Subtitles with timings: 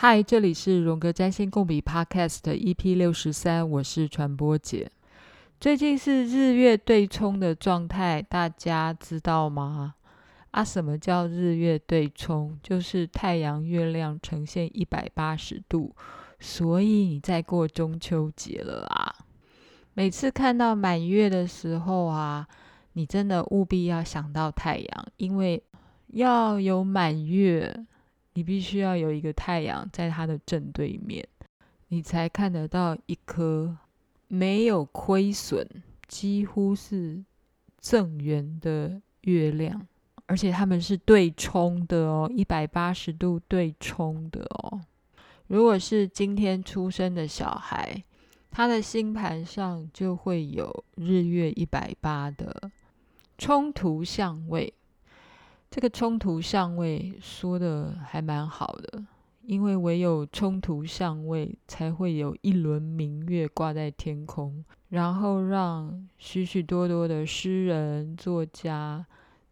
[0.00, 4.88] 嗨，这里是荣格占星共笔 Podcast EP 六十三，我是传播姐。
[5.58, 9.96] 最近是日月对冲的状态，大家知道吗？
[10.52, 12.56] 啊，什么叫日月对冲？
[12.62, 15.92] 就是太阳、月亮呈现一百八十度，
[16.38, 19.12] 所以你在过中秋节了啊！
[19.94, 22.46] 每次看到满月的时候啊，
[22.92, 25.60] 你真的务必要想到太阳，因为
[26.12, 27.84] 要有满月。
[28.38, 31.26] 你必须要有一个太阳在它的正对面，
[31.88, 33.76] 你才看得到一颗
[34.28, 35.66] 没有亏损、
[36.06, 37.20] 几乎是
[37.80, 39.84] 正圆的月亮，
[40.26, 44.80] 而且它们是对冲的哦，一百八十度对冲的哦。
[45.48, 48.04] 如果是今天出生的小孩，
[48.52, 52.70] 他的星盘上就会有日月一百八的
[53.36, 54.72] 冲突相位。
[55.70, 59.04] 这个冲突相位说的还蛮好的，
[59.42, 69.06] 因为唯有冲突相位，才会有一轮明月挂在天空，然后让许许多多的诗人、作家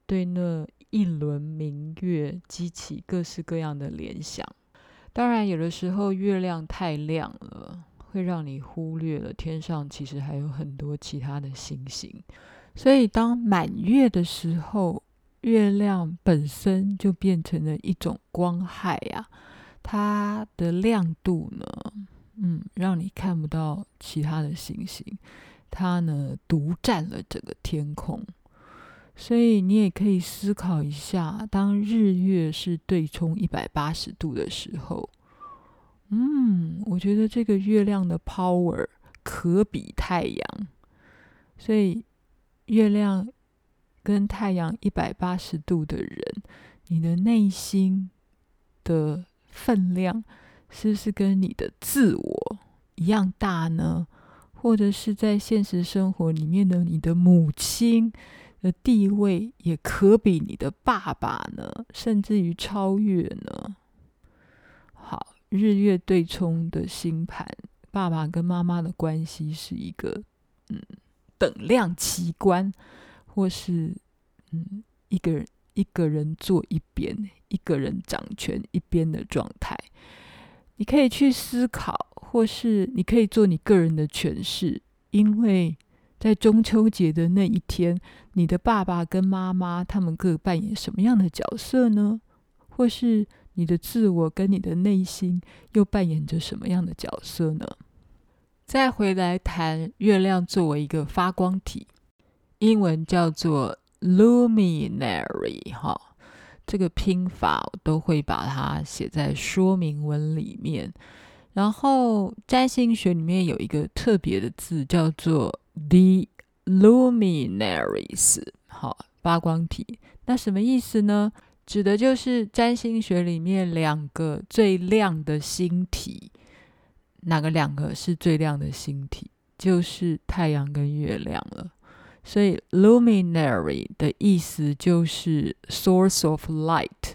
[0.06, 4.46] 对那一轮明月激起各式各样的联想。
[5.12, 12.22] 当然，有的时候月亮太亮了，会让你忽略了天上其实还有很多其他的星星。
[12.74, 15.02] 所以，当满月的时候，
[15.42, 19.28] 月亮本身就变成了一种光害呀，
[19.82, 21.66] 它的亮度呢，
[22.36, 25.04] 嗯，让你看不到其他的星星，
[25.70, 28.26] 它呢独占了整个天空，
[29.14, 35.08] 所以你也可以思考一下，当日月是对冲一百八十度的时候，
[36.08, 38.88] 嗯，我觉得这个月亮的 power
[39.22, 40.66] 可比太阳，
[41.56, 42.04] 所以
[42.64, 43.28] 月亮。
[44.06, 46.22] 跟太阳一百八十度的人，
[46.86, 48.08] 你的内心
[48.84, 50.22] 的分量
[50.70, 52.56] 是不是跟你的自我
[52.94, 54.06] 一样大呢？
[54.52, 58.12] 或者是在现实生活里面的你的母亲
[58.62, 61.68] 的地位也可比你的爸爸呢？
[61.92, 63.74] 甚至于超越呢？
[64.92, 67.44] 好，日月对冲的星盘，
[67.90, 70.22] 爸爸跟妈妈的关系是一个
[70.68, 70.80] 嗯
[71.36, 72.72] 等量奇观。
[73.36, 73.94] 或是，
[74.52, 77.14] 嗯，一个人一个人坐一边，
[77.48, 79.76] 一个人掌权一边的状态，
[80.76, 84.80] 你可以去思考，或是你可以做你个人的诠释。
[85.10, 85.76] 因为
[86.18, 88.00] 在中秋节的那一天，
[88.32, 92.18] 你的爸爸跟妈妈他们各扮演什么样的角色呢？
[92.70, 95.42] 或是你的自我跟你的内心
[95.74, 97.66] 又扮演着什么样的角色呢？
[98.64, 101.86] 再回来谈月亮作为一个发光体。
[102.58, 106.00] 英文叫做 luminary，哈，
[106.66, 110.92] 这个拼法我都会把它写在说明文里面。
[111.52, 116.26] 然后占星学里面有一个特别的字叫做 the
[116.66, 119.98] luminaries，好，发光体。
[120.26, 121.32] 那什么意思呢？
[121.64, 126.30] 指的就是占星学里面两个最亮的星体。
[127.22, 129.30] 哪个两个是最亮的星体？
[129.58, 131.72] 就是太阳跟月亮了。
[132.28, 137.14] 所以，luminary 的意思就是 source of light，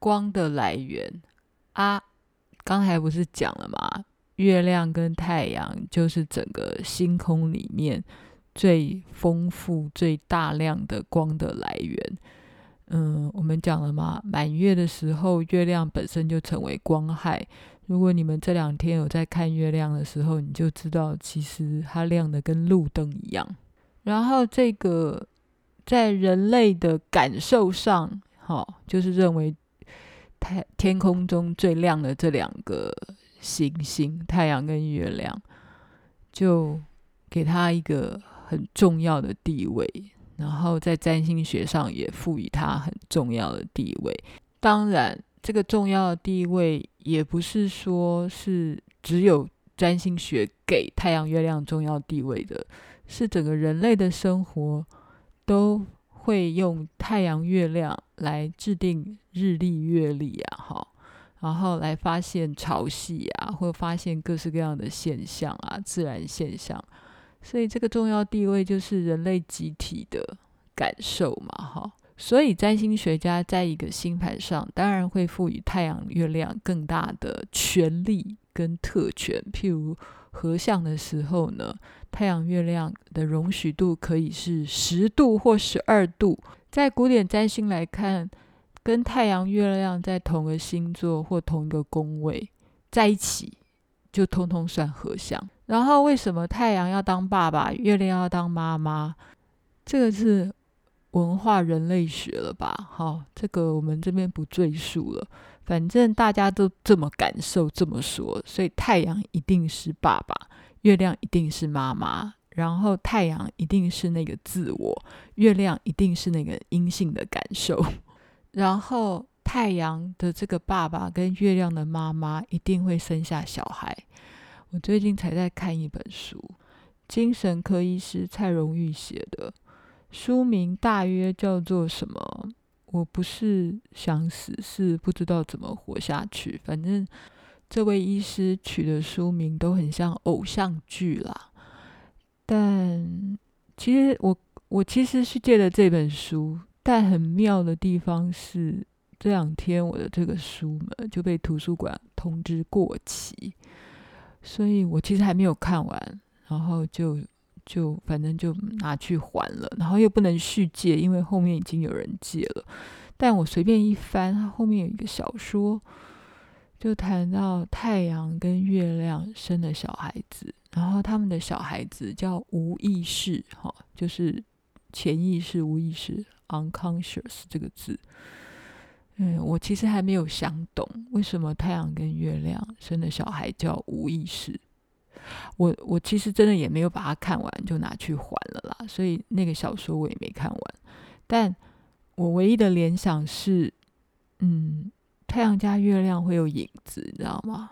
[0.00, 1.22] 光的来源
[1.74, 2.02] 啊。
[2.64, 4.04] 刚才不是讲了吗？
[4.36, 8.02] 月亮跟太阳就是整个星空里面
[8.56, 12.18] 最丰富、最大量的光的来源。
[12.88, 14.20] 嗯，我们讲了吗？
[14.24, 17.46] 满月的时候，月亮本身就成为光害。
[17.86, 23.46] 如果你们这两天有在看月亮的时候，你就知道，其实它亮的跟路灯一样。
[24.04, 25.26] 然后这个
[25.84, 29.54] 在人类的感受上，哈、哦，就是认为
[30.38, 32.90] 太天空中最亮的这两个
[33.40, 35.42] 行星，太阳跟月亮，
[36.32, 36.80] 就
[37.28, 39.86] 给他一个很重要的地位。
[40.36, 44.12] 然后在占星学上也赋予他很重要的地位。
[44.58, 52.66] 当然，这个重要的地位也不是说是只有占星学给太阳、月亮重要地位的。
[53.06, 54.86] 是整个人类的生活
[55.44, 60.88] 都会用太阳、月亮来制定日历、月历啊，哈，
[61.40, 66.82] 然后来发现潮汐啊，或发现各式各样的现象啊，自然现象。
[67.42, 70.38] 所以这个重要地位就是人类集体的
[70.74, 71.92] 感受嘛，哈。
[72.16, 79.94] 所以占星学家在一个星盘上，当然会赋予太阳、月亮更大的权力跟特权，譬如。
[80.34, 81.72] 合相的时候呢，
[82.10, 86.36] 太阳、月亮的容许度可以是十度或十二度。
[86.70, 88.28] 在古典占星来看，
[88.82, 92.50] 跟太阳、月亮在同个星座或同一个宫位
[92.90, 93.56] 在一起，
[94.12, 95.40] 就通通算合相。
[95.66, 99.14] 然后为什么太阳要当爸爸，月亮要当妈妈？
[99.86, 100.52] 这个是
[101.12, 102.74] 文化人类学了吧？
[102.90, 105.26] 好，这个我们这边不赘述了。
[105.64, 110.34] 反正大家都这么感受，这么说，所以太阳一定是爸爸，
[110.82, 112.34] 月亮一定是妈妈。
[112.50, 117.84] 然后太阳一定是那个自我，月亮一定是那个阴性的感受。
[118.52, 123.96] 然后太阳的这个爸爸跟月亮的妈妈一定会生下小孩。
[124.70, 126.40] 我最近才在看一本书，
[127.08, 129.52] 精神科医师蔡荣玉写的，
[130.12, 132.48] 书名大约叫做什么？
[132.94, 136.60] 我不是想死，是不知道怎么活下去。
[136.62, 137.04] 反正
[137.68, 141.50] 这位医师取的书名都很像偶像剧啦。
[142.46, 143.36] 但
[143.76, 144.38] 其实我
[144.68, 148.86] 我其实是借了这本书，但很妙的地方是，
[149.18, 153.52] 这两天我的这个书呢就被图书馆通知过期，
[154.40, 157.18] 所以我其实还没有看完，然后就
[157.66, 162.64] 就反正就拿去还了，然后又不能续借，因为后面已经有人借了。
[163.16, 165.80] 但我随便一翻，它后面有一个小说，
[166.78, 170.54] 就谈到太阳跟月亮生的小孩子。
[170.72, 174.42] 然后他们的小孩子叫无意识，哈，就是
[174.92, 177.96] 潜意识、无意识 （unconscious） 这个字。
[179.16, 184.60] 嗯，我其实还没有想懂为什么太阳跟月亮生的小孩叫无意识。
[185.56, 188.86] 我我其实真的也没有把它看完，就拿去还了啦。
[188.86, 190.60] 所以那个小说我也没看完。
[191.26, 191.54] 但
[192.16, 193.72] 我唯一的联想是，
[194.40, 194.90] 嗯，
[195.26, 197.70] 太阳加月亮会有影子，你知道吗？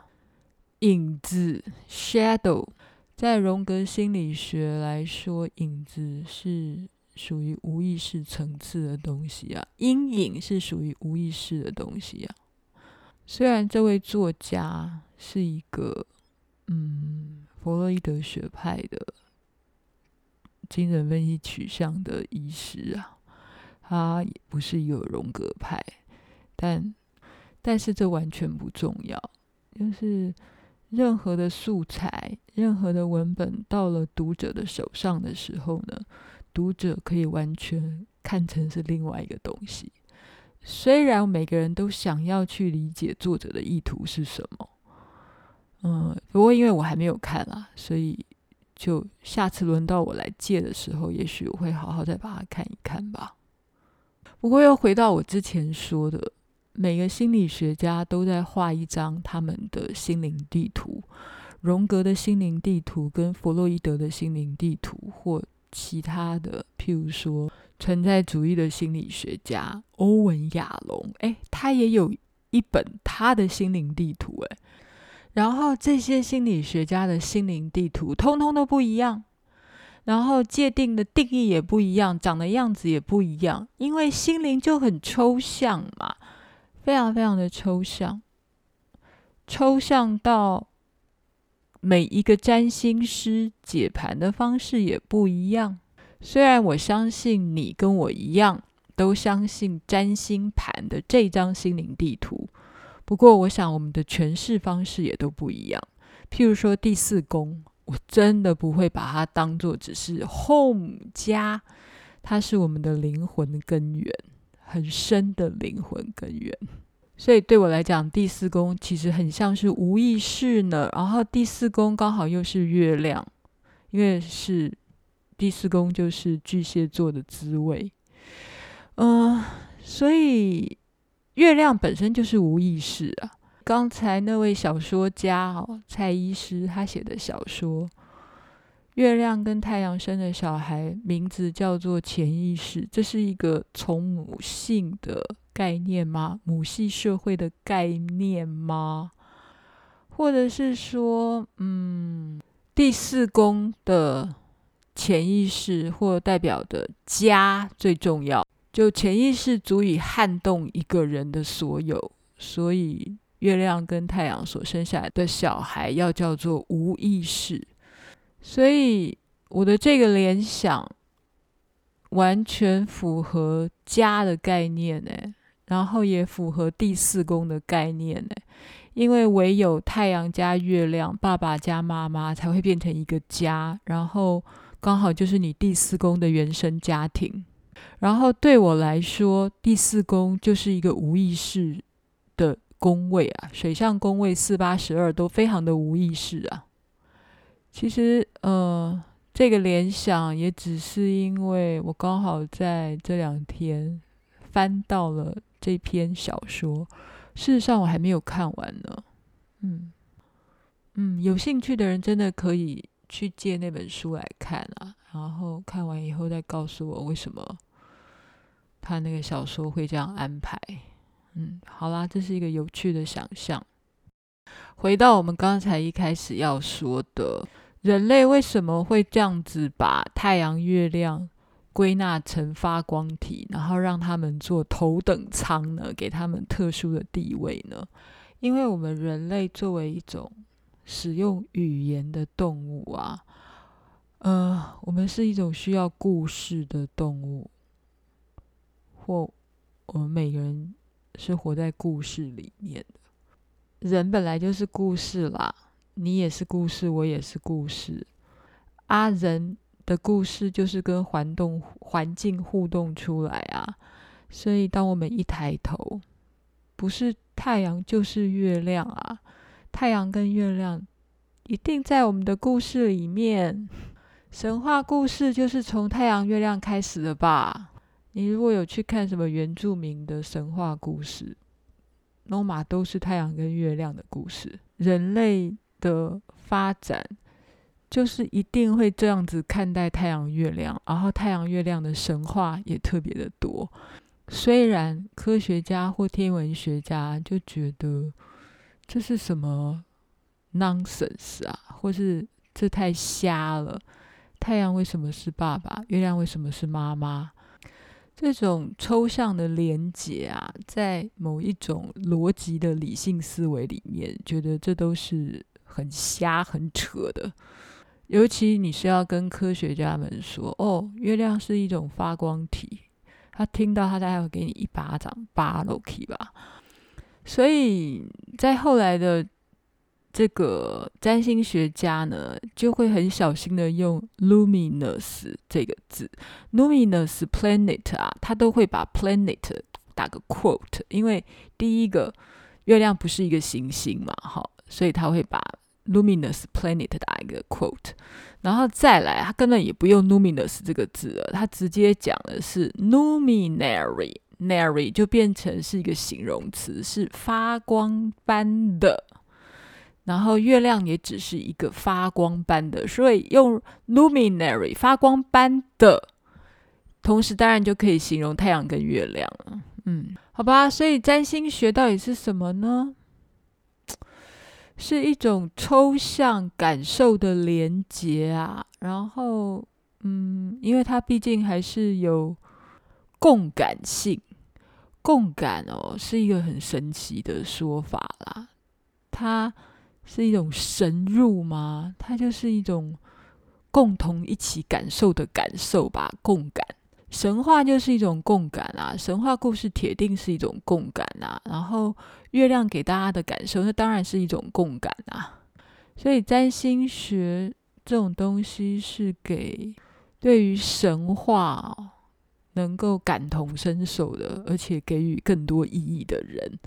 [0.80, 2.66] 影子 （shadow）。
[3.14, 12.34] 在荣格心理学来说，影子是属于无意识层次的东西啊，阴影是属于无意识的东西啊。
[13.24, 16.04] 虽然这位作家是一个
[16.69, 19.14] 嗯弗洛伊德学派的
[20.69, 23.19] 精神分析取向的医师啊，
[23.81, 25.85] 他也不是有荣格派，
[26.56, 26.94] 但
[27.61, 29.31] 但是这完全不重要，
[29.79, 30.35] 就是。
[30.93, 35.99] 任何的素材，任何的文本到了读者的手上的时候呢，
[36.53, 39.91] 读者可以完全看成是另外一个东西。
[40.61, 44.69] 虽然每个人都想要去理解作者的意图是什么，
[45.82, 48.25] 嗯，不过因为我还没有看啊，所以
[48.75, 53.34] 就下次轮到我来借的时候，也许我会好好再把它看一看吧。
[54.40, 56.32] 不过又回到我之前说的。
[56.75, 61.02] 每个心理学家都在画一张他们的心灵地图，
[61.61, 72.11] 荣格的心灵地图跟弗洛伊德的心灵地图，或其他的，譬如说存在主义的心理学家欧文亚龙，诶，他也有
[72.52, 74.56] 一本他的心灵地图，诶，
[75.34, 79.25] 然后这些心理学家的心灵地图通通都不一样，
[80.05, 86.17] 然后界定的定义也不一样，长的样子也不一样，因为心灵就很抽象嘛。
[86.82, 88.20] 非常非常的抽象，
[89.46, 90.67] 抽象到
[91.81, 95.78] 每一个占星师解盘的方式也不一样。
[96.20, 98.61] 虽然我相信你跟我一样
[98.96, 102.49] 都相信占星盘的这张心灵地图，
[103.04, 105.82] 不过我想我们的诠释方式也都不一样。
[106.31, 111.61] 譬如说第四宫，我真的不会把它当做只是 home 家，
[112.23, 114.12] 它是我们的灵魂根源。
[114.64, 116.56] 很深的灵魂根源，
[117.14, 120.88] 所以对我来讲，第四宫其实很像是无意识呢。
[120.94, 123.23] 然后第四宫刚好又是月亮，
[123.90, 124.73] 因为是
[125.37, 127.92] 第四宫就是巨蟹座的滋味，
[128.94, 129.44] 嗯、
[129.82, 130.78] 所以
[131.34, 133.30] 月亮本身就是无意识啊。
[133.64, 137.88] 刚才那位小说家哦，蔡医师他写的小说。
[138.94, 145.24] 月亮跟太阳生的小孩名字叫做潜意识，这是一个从母性的
[145.54, 146.40] 概念吗？
[146.44, 149.10] 母系社会的概念吗？
[150.10, 152.38] 或者是说，嗯，
[152.74, 154.34] 第四宫的
[154.94, 167.67] 潜意识或代表的家最重要，就潜意识足以撼动一个人的所有，所以月亮跟太阳所生下来的小孩要叫做无意识。
[168.41, 169.17] 所以
[169.50, 170.91] 我的这个联想
[172.11, 175.12] 完全符合家的概念呢，
[175.67, 178.31] 然后也符合第四宫的概念呢，
[178.95, 184.43] 因为唯有太阳加月亮，爸爸加妈妈才会变成一个家，然后
[184.81, 187.45] 刚好就是你第四宫的原生家庭。
[188.00, 191.82] 然后对我来说，第四宫就是一个无意识
[192.36, 196.66] 的宫位啊，水上宫位四八十二都非常的无意识啊。
[197.70, 204.00] 其实，呃，这个联想也只是因为我刚好在这两天
[204.50, 206.86] 翻到了这篇小说，
[207.34, 209.04] 事实上我还没有看完呢。
[209.60, 209.92] 嗯
[210.96, 217.56] 嗯，有兴趣的人真的可以去借那本书来看啊，然后看完以后再告诉我为什么
[218.82, 220.60] 他那个小说会这样安排。
[221.34, 223.64] 嗯，好啦，这是一个有趣的想象。
[224.76, 227.48] 回到我们刚才一开始要说的。
[227.80, 231.28] 人类为什么会这样子把太阳、月亮
[231.72, 235.92] 归纳成发光体，然后让他们做头等舱呢？
[235.96, 237.84] 给他们特殊的地位呢？
[238.38, 240.30] 因为我们人类作为一种
[240.84, 243.18] 使用语言的动物啊，
[244.18, 247.50] 呃，我们是一种需要故事的动物，
[249.04, 249.28] 或
[249.87, 250.75] 我们每个人
[251.16, 253.88] 是活在故事里面的。
[253.90, 255.54] 人本来就是故事啦。
[255.94, 258.06] 你也是故事，我也是故事。
[258.87, 263.76] 啊，人的故事就是跟环动环境互动出来啊。
[264.30, 266.00] 所以，当我们一抬头，
[266.76, 269.18] 不是太阳就是月亮啊。
[269.71, 270.80] 太阳跟月亮
[271.44, 273.68] 一定在我们的故事里面。
[274.30, 277.72] 神话故事就是从太阳、月亮开始的吧？
[278.12, 281.37] 你如果有去看什么原住民的神话故事，
[282.25, 284.59] 罗马都是太阳跟月亮的故事。
[284.76, 285.57] 人类。
[285.83, 287.04] 的发展
[287.90, 293.69] 就是一定会这样子看待太阳、月亮，然后太阳、月亮的神话也特别的多。
[294.28, 298.12] 虽然科学家或天文学家就觉得
[298.87, 299.83] 这是什么
[300.54, 303.76] nonsense 啊，或是这太瞎了。
[304.38, 305.83] 太阳为什么是爸爸？
[305.88, 307.33] 月亮为什么是妈妈？
[308.14, 315.45] 这种抽象的连结啊，在某一种逻辑的理性思维里面，觉得这都是。
[315.75, 317.33] 很瞎、很扯的，
[318.09, 322.78] 尤其你是要跟科学家们说：“哦，月亮是一种发光体。”
[323.33, 326.35] 他听到，他大概会给你一巴掌巴落去吧。
[327.25, 329.26] 所以在后来的
[330.12, 336.11] 这个占星学家呢，就会很小心的用 “luminous” 这个字
[336.52, 339.38] ，“luminous planet” 啊，他都会把 “planet”
[339.95, 341.25] 打个 quote，因为
[341.57, 342.12] 第一个
[342.64, 345.40] 月亮不是一个行星嘛，好，所以他会把。
[345.87, 347.90] Luminous planet 打一个 quote，
[348.42, 359.04] 然后再来，他根本也不用 luminous 这个字了，他直接讲的是 luminary，nary 就变成是一个形容词，是发光般的。
[360.04, 366.09] 然后月亮也只是一个发光般的，所以用 luminary 发光般的，
[367.02, 369.61] 同时当然就可以形容太阳跟月亮了。
[369.85, 372.94] 嗯，好吧，所以占星学到底是什么呢？
[374.76, 379.64] 是一种抽象感受的连结啊，然后，
[380.00, 382.37] 嗯，因为它毕竟还是有
[383.21, 384.21] 共感性，
[385.00, 388.49] 共感哦，是一个很神奇的说法啦。
[389.11, 389.52] 它
[390.04, 391.94] 是一种神入吗？
[391.99, 392.97] 它就是一种
[393.71, 396.66] 共同一起感受的感受吧，共感。
[397.11, 401.40] 神话就是一种共感啊，神话故事铁定是一种共感啊。
[401.44, 401.94] 然后
[402.30, 405.40] 月亮给大家的感受，那当然是一种共感啊。
[405.94, 407.52] 所以占星学
[407.85, 409.75] 这种东西是给
[410.18, 411.76] 对于神话
[412.54, 416.59] 能够感同身受的，而且给予更多意义的人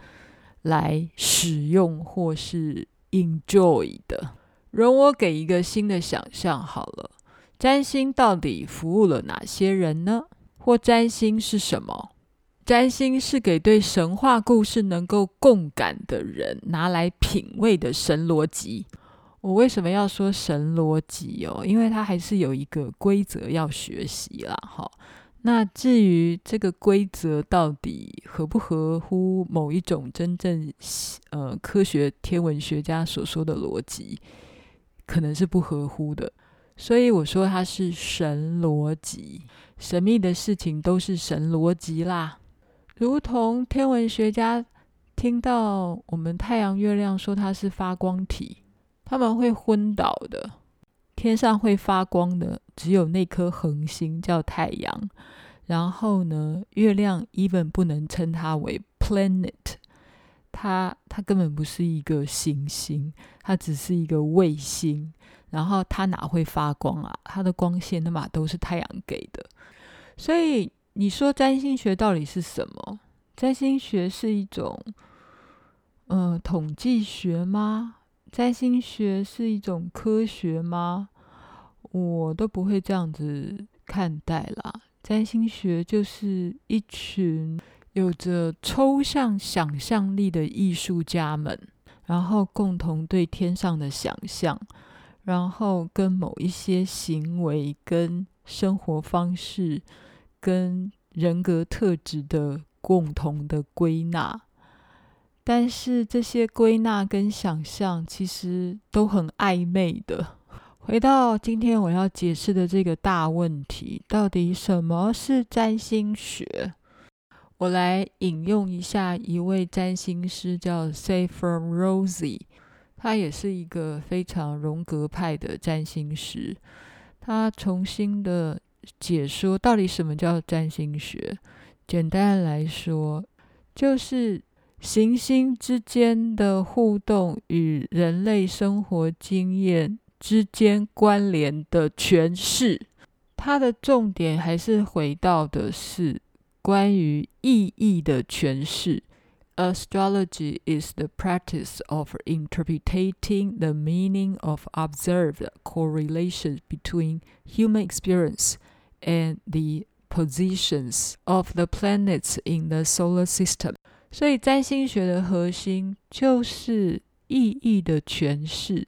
[0.62, 4.32] 来使用或是 enjoy 的。
[4.72, 7.12] 容我给一个新的想象好了，
[7.58, 10.24] 占星到底服务了哪些人呢？
[10.58, 12.10] 或占星是什么？
[12.66, 18.88] 占星是给对神话故事能够共感的人拿来品味的神逻辑。
[19.42, 21.64] 我为什么要说神逻辑哦？
[21.64, 24.58] 因为它还是有一个规则要学习啦。
[24.64, 24.90] 哈，
[25.48, 30.74] 那至于这个规则到底合不合乎某一种真正
[31.30, 34.20] 呃科学天文学家所说的逻辑，
[35.06, 36.34] 可能是不合乎的。
[36.76, 39.44] 所以我说它是神逻辑。
[39.78, 42.40] 神秘的事情都是神逻辑啦，
[42.96, 44.66] 如同天文学家
[45.16, 48.64] 听到我们太阳、月亮说它是发光体，
[49.04, 50.50] 他们会昏倒的。
[51.16, 55.10] 天上会发光的只有那颗恒星叫太阳，
[55.66, 59.52] 然后呢，月亮 even 不能称它为 planet，
[60.52, 65.14] 它它根本不是一个行星，它只是一个卫星。
[65.52, 67.18] 然后它哪会发光啊？
[67.24, 69.46] 它的光线那嘛都是太阳给的。
[70.18, 73.00] 所以你说占星学到底是什么？
[73.38, 74.78] 占星学是一种，
[76.08, 77.98] 呃，统计学吗？
[78.32, 81.08] 占星学是一种科学吗？
[81.98, 84.74] 我都不会这样子看待啦。
[85.02, 87.60] 占星学就是一群
[87.94, 91.58] 有着抽象想象力的艺术家们，
[92.06, 94.60] 然后共同对天上的想象，
[95.24, 99.82] 然后跟某一些行为、跟生活方式、
[100.40, 102.62] 跟人格特质的。
[102.86, 104.44] 共同的归纳，
[105.44, 110.35] 但是这些归纳跟想象其实都很暧昧的。
[110.88, 116.76] 回到今天我要解释的这个大问题，到底什么是占星学？
[117.58, 122.40] 我来引用一下一位占星师，叫 Saffron Rosie，
[122.98, 126.56] 他也是一个非常荣格派的占星师。
[127.20, 128.62] 他重新的
[129.00, 131.36] 解说到底什么叫占星学。
[131.88, 133.26] 简单来说，
[133.74, 134.40] 就是
[134.80, 142.88] 行星之间的互动与人类生活经验之间关联的诠释。
[143.36, 146.22] 它的重点还是回到的是
[146.62, 149.04] 关于意义的诠释。
[149.56, 158.56] Astrology is the practice of interpreting the meaning of observed correlations between human experience
[159.02, 163.76] and the Positions of the planets in the solar system，
[164.12, 168.88] 所以占星学的核心就是意义的诠释，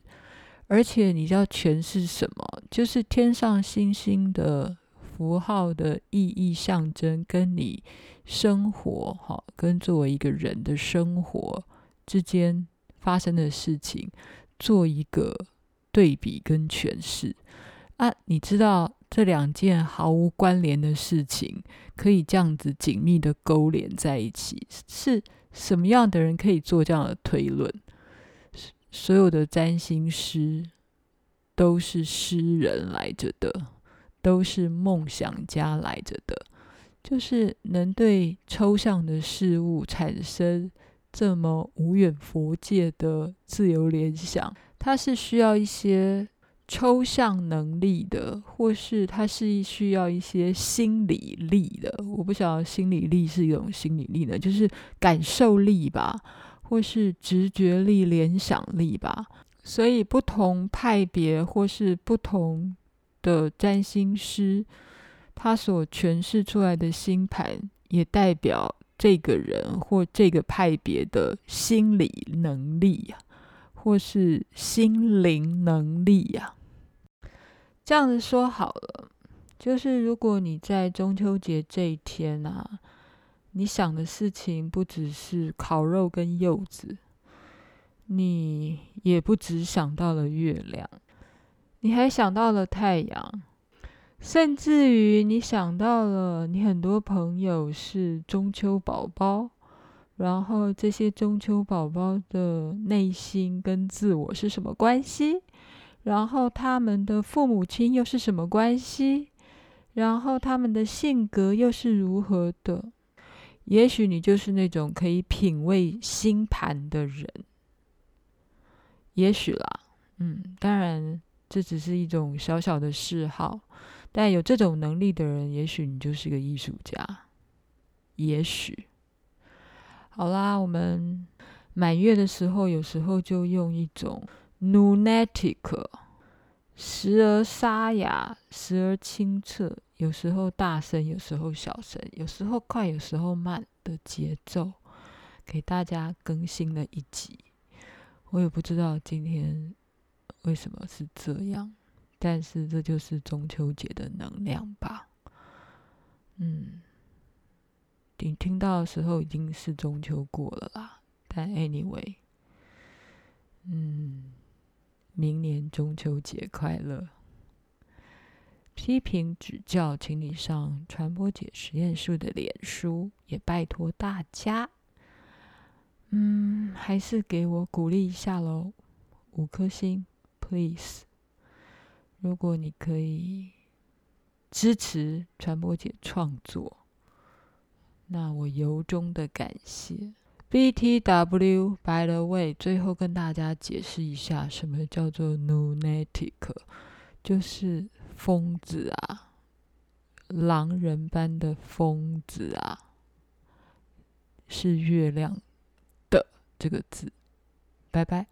[0.67, 2.61] 而且你要诠释什么？
[2.69, 4.77] 就是天上星星的
[5.15, 7.83] 符号的意义象征，跟你
[8.25, 11.63] 生活哈，跟作为一个人的生活
[12.05, 12.67] 之间
[12.99, 14.09] 发生的事情
[14.59, 15.35] 做一个
[15.91, 17.35] 对比跟诠释
[17.97, 18.93] 啊，你知道？
[19.09, 21.63] 这两件毫无关联的事情，
[21.95, 27.73] 可以这样子紧密的勾连在一起，是什么样的人可以做这样的推论？
[28.91, 30.65] 所有的占星师
[31.55, 33.67] 都是诗人来着的，
[34.21, 36.45] 都是梦想家来着的，
[37.03, 40.71] 就是能对抽象的事物产生
[41.11, 46.27] 这么无远佛界的自由联想，它是需要一些。
[46.69, 52.03] 抽象能力的，或是它是需要一些心理力的。
[52.05, 56.13] 我不晓得心理力是一种心理力呢，就是感受力吧，
[56.67, 59.27] 或是直觉力、联想力吧。
[59.63, 62.75] 所以不同派别或是不同
[63.21, 64.65] 的占星师，
[65.35, 73.17] 他所诠释出来的星盘，也代表这个人或这个派别的心理能力呀，
[73.73, 76.53] 或是心灵能力呀。
[77.83, 79.09] 这样子说好了，
[79.59, 82.79] 就是如果你在中秋节这一天啊，
[83.57, 86.95] 你想的事情不只是烤肉跟柚子，
[88.05, 90.87] 你也不只想到了月亮，
[91.79, 93.41] 你还想到了太阳，
[94.19, 99.49] 甚至于你想到了你很多朋友是中秋宝宝，
[100.17, 105.41] 然后这些中秋宝宝的内心跟自我是什么关系？
[106.03, 109.29] 然后他们的父母亲又是什么关系？
[109.93, 112.91] 然后他们的性格又是如何的？
[113.67, 117.27] 也许你就是那种可以品味星盘的人，
[119.13, 119.79] 也许啦，
[120.17, 123.59] 嗯，当然这只是一种小小的嗜好，
[124.11, 127.05] 但有这种能力的人，也许你就是个艺术家，
[128.15, 128.87] 也许。
[130.09, 131.27] 好啦，我们
[131.73, 134.27] 满月的时候，有时候就用一种。
[134.59, 135.85] Lunatic，
[136.75, 144.71] 时而沙哑，时而清澈，有时候大声，有时候小声，有时候快，有时候慢的节奏，
[145.45, 147.37] 给大家更新了一集。
[148.29, 149.73] 我也不知道今天
[150.43, 151.73] 为什么是这样，
[152.19, 155.07] 但是这就是中秋节的能量吧。
[156.37, 156.81] 嗯，
[158.19, 162.15] 你听到的时候已经是中秋过了啦，但 anyway，
[163.63, 164.33] 嗯。
[165.19, 167.09] 明年中秋节快乐！
[168.77, 174.69] 批评指教，请你上传播姐实验室的脸书，也拜托大家，
[176.11, 178.71] 嗯，还是给我鼓励一下喽，
[179.31, 180.05] 五颗星
[180.39, 181.05] ，please。
[182.19, 183.49] 如果你可以
[184.51, 186.77] 支持传播姐创作，
[188.05, 190.13] 那我由衷的感谢。
[190.51, 196.31] BTW，by the way，最后跟大家解释一下，什么叫做 lunatic，
[197.23, 197.85] 就是
[198.17, 199.31] 疯子啊，
[200.27, 202.77] 狼人般的疯子啊，
[204.47, 205.39] 是月亮
[206.09, 206.25] 的
[206.59, 207.13] 这个字。
[207.91, 208.27] 拜拜。